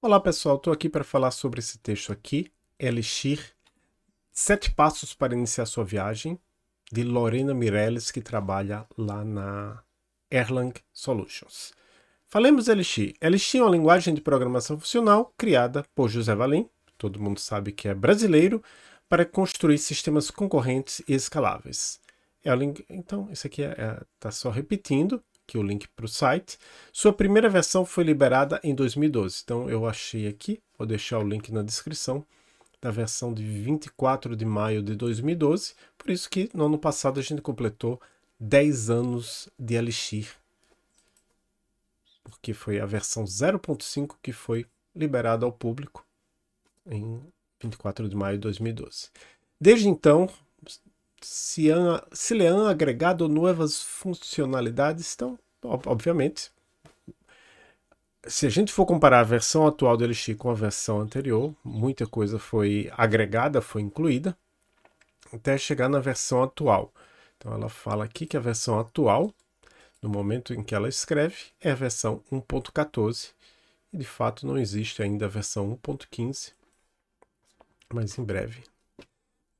Olá 0.00 0.20
pessoal, 0.20 0.54
estou 0.54 0.72
aqui 0.72 0.88
para 0.88 1.02
falar 1.02 1.32
sobre 1.32 1.58
esse 1.58 1.76
texto 1.76 2.12
aqui, 2.12 2.52
Elixir, 2.78 3.52
Sete 4.30 4.70
Passos 4.70 5.12
para 5.12 5.34
Iniciar 5.34 5.66
Sua 5.66 5.84
Viagem, 5.84 6.38
de 6.92 7.02
Lorena 7.02 7.52
Mireles, 7.52 8.12
que 8.12 8.20
trabalha 8.20 8.86
lá 8.96 9.24
na 9.24 9.82
Erlang 10.30 10.72
Solutions. 10.92 11.72
Falemos 12.28 12.68
Elixir. 12.68 13.16
Elixir 13.20 13.60
é 13.60 13.64
uma 13.64 13.72
linguagem 13.72 14.14
de 14.14 14.20
programação 14.20 14.78
funcional 14.78 15.34
criada 15.36 15.84
por 15.96 16.08
José 16.08 16.32
Valim, 16.32 16.70
todo 16.96 17.20
mundo 17.20 17.40
sabe 17.40 17.72
que 17.72 17.88
é 17.88 17.94
brasileiro, 17.94 18.62
para 19.08 19.24
construir 19.24 19.78
sistemas 19.78 20.30
concorrentes 20.30 21.02
e 21.08 21.14
escaláveis. 21.14 22.00
É 22.44 22.50
então, 22.88 23.28
isso 23.32 23.48
aqui 23.48 23.62
está 23.62 23.82
é, 23.82 23.84
é, 23.84 24.00
tá 24.20 24.30
só 24.30 24.48
repetindo 24.48 25.20
aqui 25.48 25.56
o 25.56 25.62
link 25.62 25.88
para 25.88 26.04
o 26.04 26.08
site. 26.08 26.58
Sua 26.92 27.12
primeira 27.12 27.48
versão 27.48 27.86
foi 27.86 28.04
liberada 28.04 28.60
em 28.62 28.74
2012. 28.74 29.40
Então 29.42 29.70
eu 29.70 29.86
achei 29.86 30.28
aqui, 30.28 30.60
vou 30.76 30.86
deixar 30.86 31.18
o 31.18 31.26
link 31.26 31.50
na 31.50 31.62
descrição, 31.62 32.24
da 32.80 32.90
versão 32.90 33.32
de 33.32 33.42
24 33.42 34.36
de 34.36 34.44
maio 34.44 34.82
de 34.82 34.94
2012. 34.94 35.74
Por 35.96 36.10
isso 36.10 36.28
que 36.28 36.50
no 36.52 36.66
ano 36.66 36.78
passado 36.78 37.18
a 37.18 37.22
gente 37.22 37.40
completou 37.40 37.98
10 38.38 38.90
anos 38.90 39.48
de 39.58 39.74
Elixir. 39.74 40.28
Porque 42.22 42.52
foi 42.52 42.78
a 42.78 42.86
versão 42.86 43.24
0.5 43.24 44.16
que 44.22 44.32
foi 44.32 44.66
liberada 44.94 45.46
ao 45.46 45.52
público 45.52 46.04
em 46.86 47.20
24 47.60 48.06
de 48.08 48.14
maio 48.14 48.36
de 48.36 48.42
2012. 48.42 49.08
Desde 49.60 49.88
então, 49.88 50.28
se 51.20 51.70
han 51.70 52.68
agregado 52.68 53.28
novas 53.28 53.82
funcionalidades, 53.82 55.14
então, 55.14 55.38
obviamente, 55.62 56.50
se 58.26 58.46
a 58.46 58.50
gente 58.50 58.72
for 58.72 58.86
comparar 58.86 59.20
a 59.20 59.24
versão 59.24 59.66
atual 59.66 59.96
do 59.96 60.04
Elixir 60.04 60.36
com 60.36 60.50
a 60.50 60.54
versão 60.54 61.00
anterior, 61.00 61.54
muita 61.64 62.06
coisa 62.06 62.38
foi 62.38 62.90
agregada, 62.96 63.60
foi 63.60 63.82
incluída, 63.82 64.36
até 65.32 65.56
chegar 65.56 65.88
na 65.88 66.00
versão 66.00 66.42
atual. 66.42 66.92
Então 67.36 67.52
ela 67.52 67.68
fala 67.68 68.04
aqui 68.04 68.26
que 68.26 68.36
a 68.36 68.40
versão 68.40 68.78
atual, 68.78 69.32
no 70.02 70.08
momento 70.08 70.52
em 70.52 70.62
que 70.62 70.74
ela 70.74 70.88
escreve, 70.88 71.36
é 71.60 71.70
a 71.70 71.74
versão 71.74 72.22
1.14, 72.30 73.32
e 73.92 73.98
de 73.98 74.04
fato 74.04 74.46
não 74.46 74.58
existe 74.58 75.02
ainda 75.02 75.26
a 75.26 75.28
versão 75.28 75.76
1.15, 75.76 76.52
mas 77.92 78.18
em 78.18 78.24
breve 78.24 78.62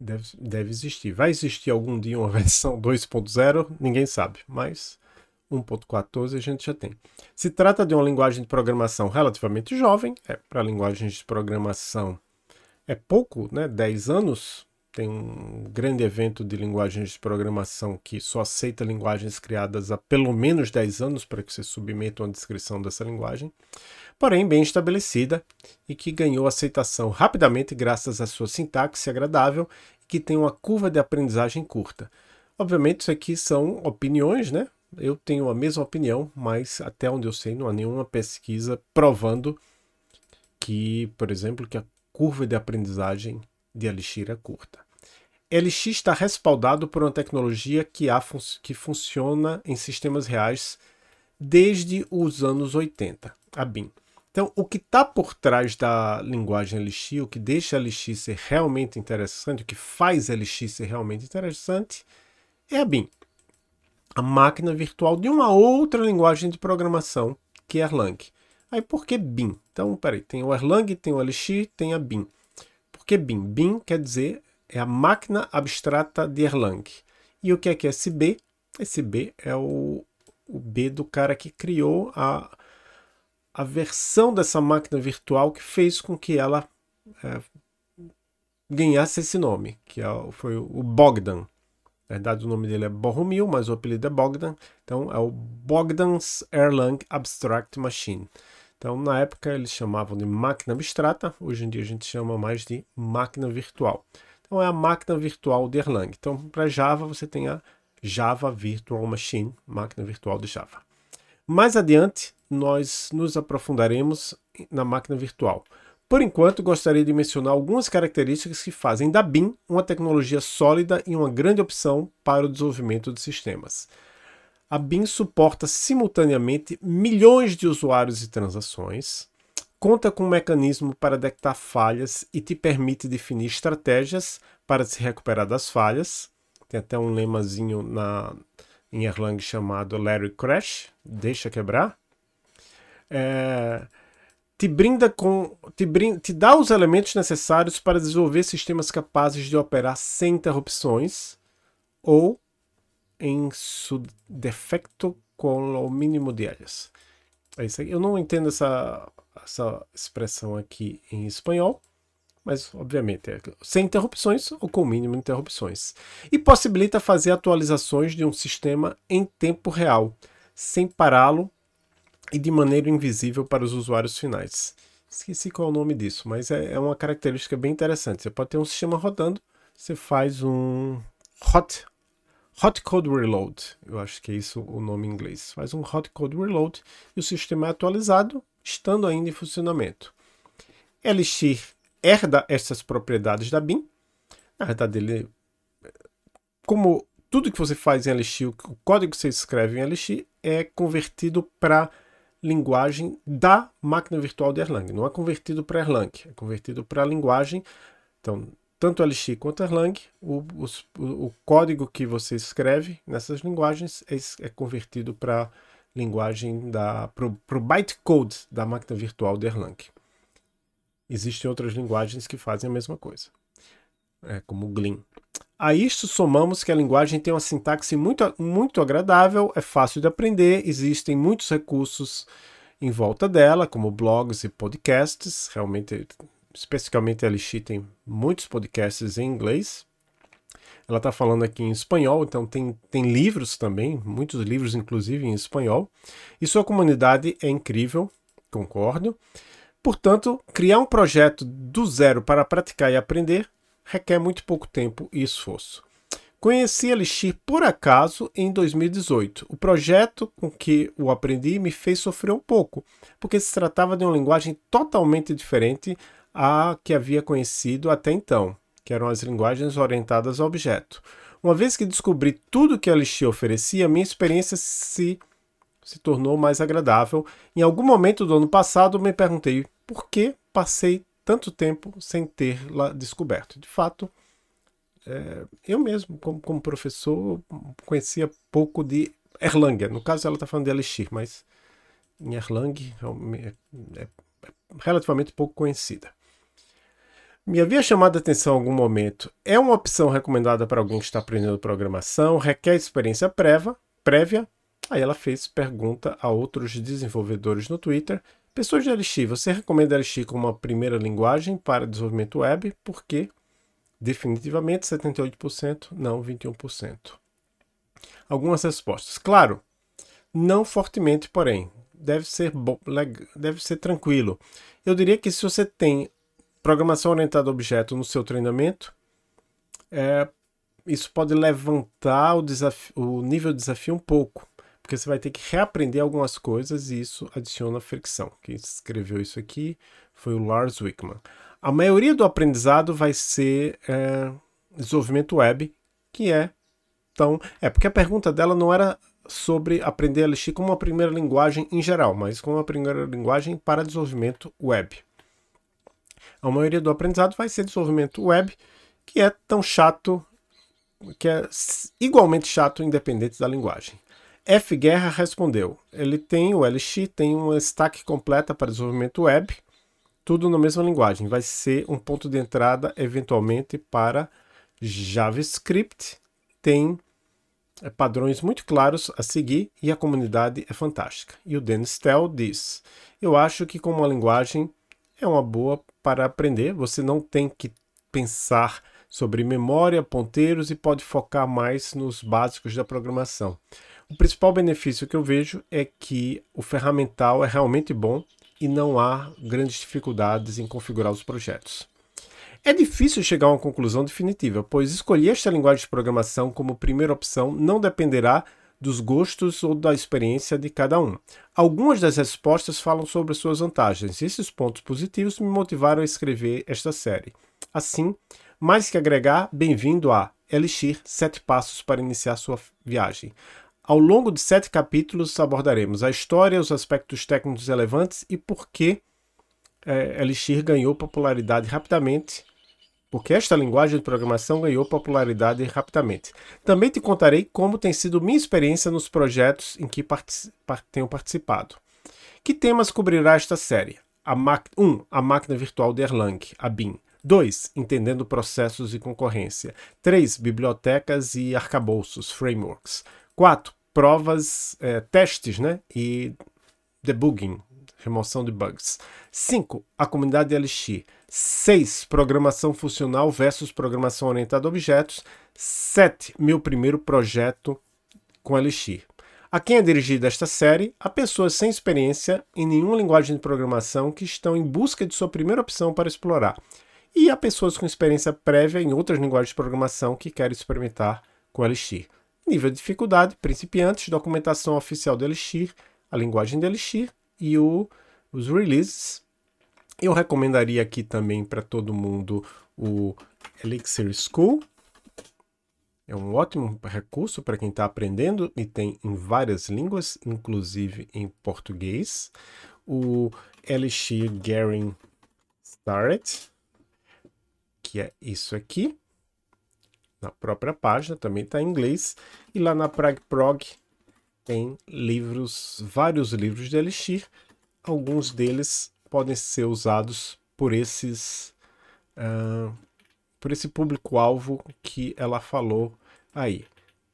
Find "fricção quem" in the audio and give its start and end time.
337.79-338.55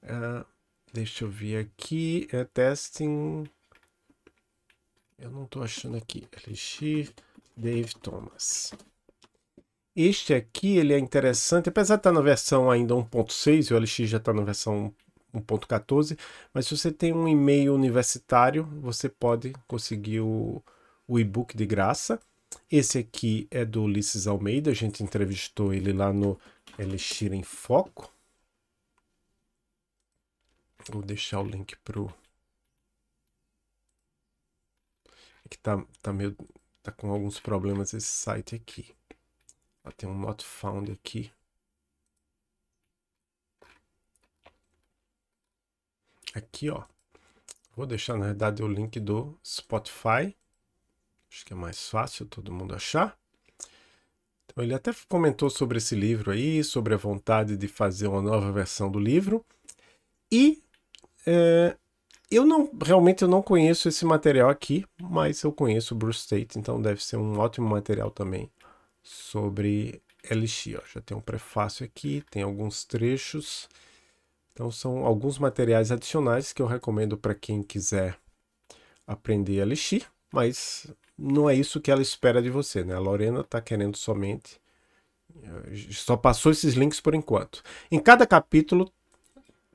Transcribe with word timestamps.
Uh, 0.02 0.44
deixa 0.92 1.24
eu 1.24 1.30
ver 1.30 1.58
aqui. 1.58 2.28
É 2.32 2.44
testing. 2.44 3.44
Eu 5.18 5.30
não 5.30 5.44
estou 5.44 5.62
achando 5.62 5.96
aqui. 5.96 6.26
Elixir 6.46 7.12
Dave 7.56 7.94
Thomas. 7.96 8.72
Este 9.96 10.34
aqui 10.34 10.76
ele 10.76 10.92
é 10.92 10.98
interessante, 10.98 11.68
apesar 11.68 11.96
de 11.96 12.00
estar 12.00 12.12
na 12.12 12.20
versão 12.20 12.70
ainda 12.70 12.94
1.6, 12.94 13.70
o 13.70 13.78
LX 13.78 14.08
já 14.10 14.18
está 14.18 14.32
na 14.32 14.42
versão 14.42 14.92
1.14, 15.32 16.18
mas 16.52 16.66
se 16.66 16.76
você 16.76 16.90
tem 16.92 17.12
um 17.12 17.28
e-mail 17.28 17.74
universitário, 17.74 18.64
você 18.80 19.08
pode 19.08 19.52
conseguir 19.68 20.20
o, 20.20 20.62
o 21.06 21.18
e-book 21.18 21.56
de 21.56 21.64
graça. 21.66 22.20
Esse 22.70 22.98
aqui 22.98 23.46
é 23.50 23.64
do 23.64 23.84
Ulisses 23.84 24.26
Almeida, 24.26 24.70
a 24.70 24.74
gente 24.74 25.02
entrevistou 25.02 25.72
ele 25.72 25.92
lá 25.92 26.12
no 26.12 26.38
Elixir 26.78 27.32
em 27.32 27.42
Foco. 27.42 28.12
Vou 30.90 31.02
deixar 31.02 31.40
o 31.40 31.46
link 31.46 31.76
pro. 31.78 32.12
Aqui 35.46 35.58
tá, 35.58 35.82
tá 36.02 36.12
meio. 36.12 36.36
tá 36.82 36.92
com 36.92 37.10
alguns 37.10 37.40
problemas 37.40 37.94
esse 37.94 38.06
site 38.08 38.54
aqui. 38.56 38.94
Tem 39.92 40.08
um 40.08 40.18
not 40.18 40.44
found 40.44 40.90
aqui. 40.90 41.30
Aqui, 46.34 46.70
ó. 46.70 46.82
Vou 47.76 47.86
deixar, 47.86 48.16
na 48.16 48.26
verdade, 48.26 48.62
o 48.62 48.68
link 48.68 48.98
do 48.98 49.38
Spotify. 49.44 50.34
Acho 51.30 51.44
que 51.44 51.52
é 51.52 51.56
mais 51.56 51.88
fácil 51.88 52.26
todo 52.26 52.52
mundo 52.52 52.74
achar. 52.74 53.16
Então, 54.46 54.64
ele 54.64 54.74
até 54.74 54.90
comentou 55.08 55.50
sobre 55.50 55.78
esse 55.78 55.94
livro 55.94 56.30
aí, 56.30 56.62
sobre 56.64 56.94
a 56.94 56.96
vontade 56.96 57.56
de 57.56 57.68
fazer 57.68 58.06
uma 58.06 58.22
nova 58.22 58.50
versão 58.52 58.90
do 58.90 58.98
livro. 58.98 59.44
E 60.30 60.62
é, 61.26 61.76
eu 62.30 62.44
não 62.44 62.70
realmente 62.82 63.22
eu 63.22 63.28
não 63.28 63.42
conheço 63.42 63.88
esse 63.88 64.04
material 64.04 64.48
aqui, 64.48 64.84
mas 65.00 65.42
eu 65.42 65.52
conheço 65.52 65.94
o 65.94 65.98
Bruce 65.98 66.28
Tate, 66.28 66.58
então 66.58 66.80
deve 66.80 67.04
ser 67.04 67.16
um 67.16 67.38
ótimo 67.38 67.68
material 67.68 68.10
também 68.10 68.50
sobre 69.04 70.02
Elixir. 70.28 70.82
Já 70.92 71.00
tem 71.00 71.16
um 71.16 71.20
prefácio 71.20 71.84
aqui, 71.84 72.24
tem 72.30 72.42
alguns 72.42 72.84
trechos. 72.84 73.68
Então 74.52 74.70
são 74.72 75.04
alguns 75.04 75.38
materiais 75.38 75.92
adicionais 75.92 76.52
que 76.52 76.62
eu 76.62 76.66
recomendo 76.66 77.16
para 77.18 77.34
quem 77.34 77.62
quiser 77.62 78.18
aprender 79.06 79.56
Elixir, 79.56 80.06
mas 80.32 80.86
não 81.18 81.48
é 81.48 81.54
isso 81.54 81.80
que 81.80 81.90
ela 81.90 82.00
espera 82.00 82.40
de 82.40 82.48
você, 82.50 82.82
né? 82.82 82.94
A 82.94 82.98
Lorena 82.98 83.40
está 83.40 83.60
querendo 83.60 83.96
somente. 83.96 84.58
Eh, 85.42 85.90
só 85.90 86.16
passou 86.16 86.50
esses 86.50 86.74
links 86.74 87.00
por 87.00 87.14
enquanto. 87.14 87.62
Em 87.90 87.98
cada 87.98 88.26
capítulo, 88.26 88.90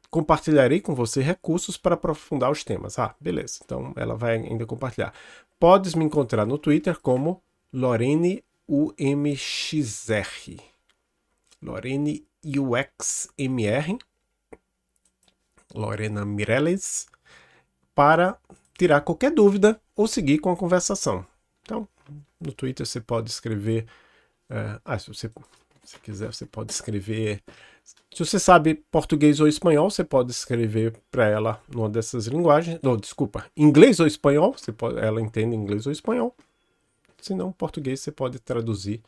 compartilharei 0.09 0.81
com 0.81 0.95
você 0.95 1.21
recursos 1.21 1.77
para 1.77 1.95
aprofundar 1.95 2.49
os 2.49 2.63
temas. 2.63 2.97
Ah, 2.97 3.15
beleza. 3.19 3.59
Então 3.63 3.93
ela 3.95 4.15
vai 4.15 4.37
ainda 4.37 4.65
compartilhar. 4.65 5.13
Podes 5.59 5.93
me 5.93 6.05
encontrar 6.05 6.45
no 6.45 6.57
Twitter 6.57 6.99
como 6.99 7.43
Lorene 7.71 8.43
UMXR. 8.69 10.61
Lorene 11.61 12.23
UXMR. 12.45 13.97
Lorena 15.73 16.23
Mireles. 16.23 17.07
Para 17.95 18.37
tirar 18.77 19.01
qualquer 19.01 19.31
dúvida 19.31 19.81
ou 19.95 20.07
seguir 20.07 20.37
com 20.37 20.51
a 20.51 20.55
conversação. 20.55 21.25
Então, 21.63 21.87
no 22.39 22.53
Twitter 22.53 22.85
você 22.85 23.01
pode 23.01 23.29
escrever. 23.29 23.85
Uh, 24.49 24.79
ah, 24.85 24.97
se 24.97 25.07
você 25.07 25.29
se 25.89 25.99
quiser, 25.99 26.31
você 26.31 26.45
pode 26.45 26.71
escrever. 26.71 27.41
Se 28.13 28.23
você 28.23 28.37
sabe 28.37 28.75
português 28.91 29.39
ou 29.39 29.47
espanhol, 29.47 29.89
você 29.89 30.03
pode 30.03 30.29
escrever 30.29 30.93
para 31.09 31.25
ela 31.27 31.59
numa 31.67 31.89
dessas 31.89 32.27
linguagens. 32.27 32.79
Não, 32.83 32.95
desculpa, 32.95 33.45
inglês 33.57 33.99
ou 33.99 34.05
espanhol, 34.05 34.53
você 34.55 34.71
pode, 34.71 34.99
ela 34.99 35.19
entende 35.19 35.55
inglês 35.55 35.87
ou 35.87 35.91
espanhol. 35.91 36.35
Se 37.21 37.33
não, 37.33 37.51
português 37.51 37.99
você 37.99 38.11
pode 38.11 38.39
traduzir. 38.39 39.01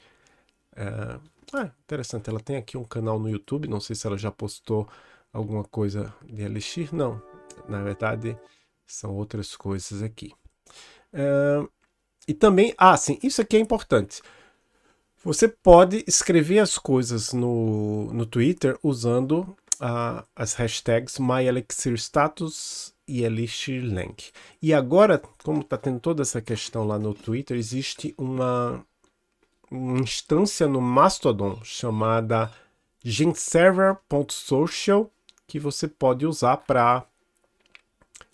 É, 0.76 1.20
ah, 1.54 1.72
interessante, 1.84 2.30
ela 2.30 2.40
tem 2.40 2.56
aqui 2.56 2.78
um 2.78 2.84
canal 2.84 3.20
no 3.20 3.30
YouTube, 3.30 3.68
não 3.68 3.80
sei 3.80 3.96
se 3.96 4.08
ela 4.08 4.18
já 4.18 4.32
postou 4.32 4.88
alguma 5.34 5.64
coisa 5.64 6.14
de 6.24 6.42
Elixir, 6.44 6.94
não. 6.94 7.22
Na 7.68 7.84
verdade, 7.84 8.38
são 8.86 9.16
outras 9.16 9.56
coisas 9.56 10.02
aqui. 10.02 10.34
Uh, 11.14 11.70
e 12.28 12.34
também, 12.34 12.74
ah, 12.78 12.96
sim, 12.96 13.20
isso 13.22 13.42
aqui 13.42 13.58
é 13.58 13.60
importante. 13.60 14.22
Você 15.24 15.48
pode 15.48 16.04
escrever 16.08 16.60
as 16.60 16.78
coisas 16.78 17.34
no, 17.34 18.12
no 18.14 18.26
Twitter 18.26 18.78
usando 18.82 19.56
uh, 19.80 20.26
as 20.36 20.54
hashtags 20.54 21.20
MyElixirStatus 21.20 22.94
e 23.12 23.26
ElixirLink. 23.26 24.32
E 24.62 24.74
agora, 24.74 25.22
como 25.44 25.60
está 25.60 25.78
tendo 25.78 26.00
toda 26.00 26.22
essa 26.22 26.42
questão 26.42 26.88
lá 26.88 26.98
no 26.98 27.14
Twitter, 27.14 27.58
existe 27.58 28.16
uma, 28.18 28.86
uma 29.70 30.00
instância 30.00 30.66
no 30.66 30.80
Mastodon 30.80 31.60
chamada 31.62 32.50
genserver.social 33.04 35.12
que 35.46 35.60
você 35.60 35.90
pode 35.90 36.26
usar 36.26 36.56
para 36.58 37.04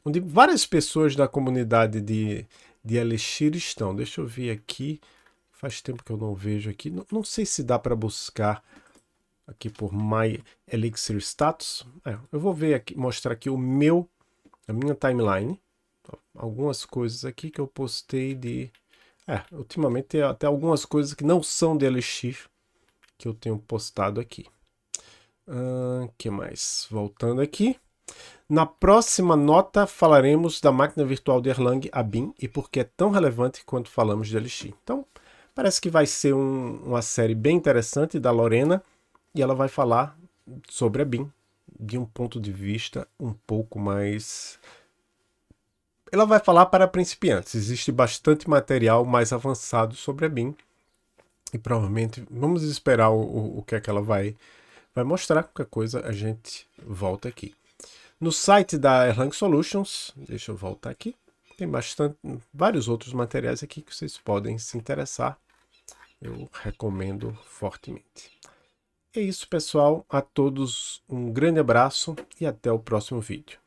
onde 0.06 0.20
várias 0.20 0.64
pessoas 0.64 1.16
da 1.16 1.28
comunidade 1.28 2.00
de, 2.00 2.46
de 2.86 2.98
Elixir 2.98 3.56
estão. 3.56 3.96
Deixa 3.96 4.22
eu 4.22 4.28
ver 4.28 4.52
aqui. 4.52 5.02
Faz 5.52 5.82
tempo 5.82 6.04
que 6.04 6.12
eu 6.12 6.18
não 6.18 6.36
vejo 6.36 6.70
aqui. 6.70 6.92
Não, 6.92 7.04
não 7.12 7.24
sei 7.24 7.48
se 7.48 7.64
dá 7.64 7.80
para 7.80 7.96
buscar 7.96 8.64
aqui 9.48 9.72
por 9.72 9.92
My 9.92 10.40
Elixir 10.72 11.18
Status. 11.18 11.84
É, 12.06 12.16
eu 12.32 12.40
vou 12.40 12.54
ver 12.54 12.76
aqui, 12.76 12.96
mostrar 12.96 13.34
aqui 13.34 13.50
o 13.50 13.58
meu, 13.58 14.08
a 14.68 14.74
minha 14.74 14.94
timeline. 14.94 15.60
Algumas 16.36 16.86
coisas 16.86 17.26
aqui 17.26 17.50
que 17.50 17.60
eu 17.60 17.68
postei 17.68 18.34
de... 18.34 18.70
É, 19.28 19.42
ultimamente 19.52 20.06
tem 20.06 20.22
até 20.22 20.48
algumas 20.48 20.86
coisas 20.86 21.14
que 21.14 21.24
não 21.24 21.44
são 21.44 21.76
de 21.76 21.86
Elixir 21.86 22.48
que 23.18 23.28
eu 23.28 23.34
tenho 23.34 23.58
postado 23.58 24.22
aqui. 24.22 24.46
Uh, 25.48 26.10
que 26.18 26.30
mais? 26.30 26.88
Voltando 26.90 27.42
aqui. 27.42 27.78
Na 28.48 28.66
próxima 28.66 29.36
nota 29.36 29.86
falaremos 29.86 30.62
da 30.62 30.72
máquina 30.72 31.06
virtual 31.06 31.42
de 31.42 31.50
Erlang, 31.50 31.90
a 31.92 32.04
BIM, 32.04 32.34
e 32.40 32.48
por 32.48 32.70
que 32.70 32.80
é 32.80 32.84
tão 32.84 33.10
relevante 33.10 33.64
quando 33.66 33.90
falamos 33.90 34.30
de 34.30 34.38
Elixir. 34.38 34.74
Então, 34.84 35.06
parece 35.54 35.82
que 35.82 35.90
vai 35.90 36.06
ser 36.06 36.34
um, 36.34 36.78
uma 36.86 37.02
série 37.02 37.36
bem 37.36 37.58
interessante 37.58 38.20
da 38.20 38.32
Lorena, 38.32 38.82
e 39.36 39.42
ela 39.42 39.56
vai 39.56 39.68
falar 39.68 40.18
sobre 40.70 41.02
a 41.02 41.06
BIM 41.06 41.30
de 41.80 41.98
um 41.98 42.06
ponto 42.06 42.40
de 42.40 42.52
vista 42.52 43.08
um 43.20 43.34
pouco 43.34 43.80
mais... 43.80 44.60
Ela 46.12 46.26
vai 46.26 46.40
falar 46.40 46.68
para 46.68 46.88
principiantes. 46.88 47.56
Existe 47.56 47.92
bastante 47.92 48.50
material 48.50 49.04
mais 49.06 49.34
avançado 49.34 49.96
sobre 49.96 50.26
a 50.26 50.30
BIM, 50.30 50.56
e 51.54 51.58
provavelmente 51.58 52.26
vamos 52.30 52.64
esperar 52.64 53.10
o, 53.10 53.22
o, 53.22 53.60
o 53.60 53.64
que 53.64 53.76
é 53.76 53.82
que 53.82 53.90
ela 53.90 54.02
vai, 54.02 54.36
vai 54.94 55.04
mostrar. 55.04 55.44
Qualquer 55.44 55.70
coisa 55.70 56.06
a 56.06 56.12
gente 56.12 56.68
volta 56.86 57.30
aqui. 57.30 57.54
No 58.20 58.32
site 58.32 58.78
da 58.78 59.08
Erlang 59.08 59.34
Solutions, 59.36 60.12
deixa 60.16 60.52
eu 60.52 60.56
voltar 60.56 60.90
aqui, 60.90 61.16
tem 61.58 61.68
bastante, 61.68 62.18
vários 62.54 62.88
outros 62.88 63.14
materiais 63.14 63.62
aqui 63.64 63.82
que 63.82 63.96
vocês 63.96 64.18
podem 64.18 64.58
se 64.58 64.78
interessar. 64.78 65.38
Eu 66.22 66.50
recomendo 66.64 67.38
fortemente. 67.46 68.37
É 69.18 69.20
isso, 69.20 69.50
pessoal. 69.50 70.06
A 70.08 70.22
todos 70.22 71.02
um 71.10 71.34
grande 71.34 71.60
abraço 71.60 72.16
e 72.40 72.46
até 72.46 72.72
o 72.72 72.78
próximo 72.78 73.20
vídeo. 73.20 73.60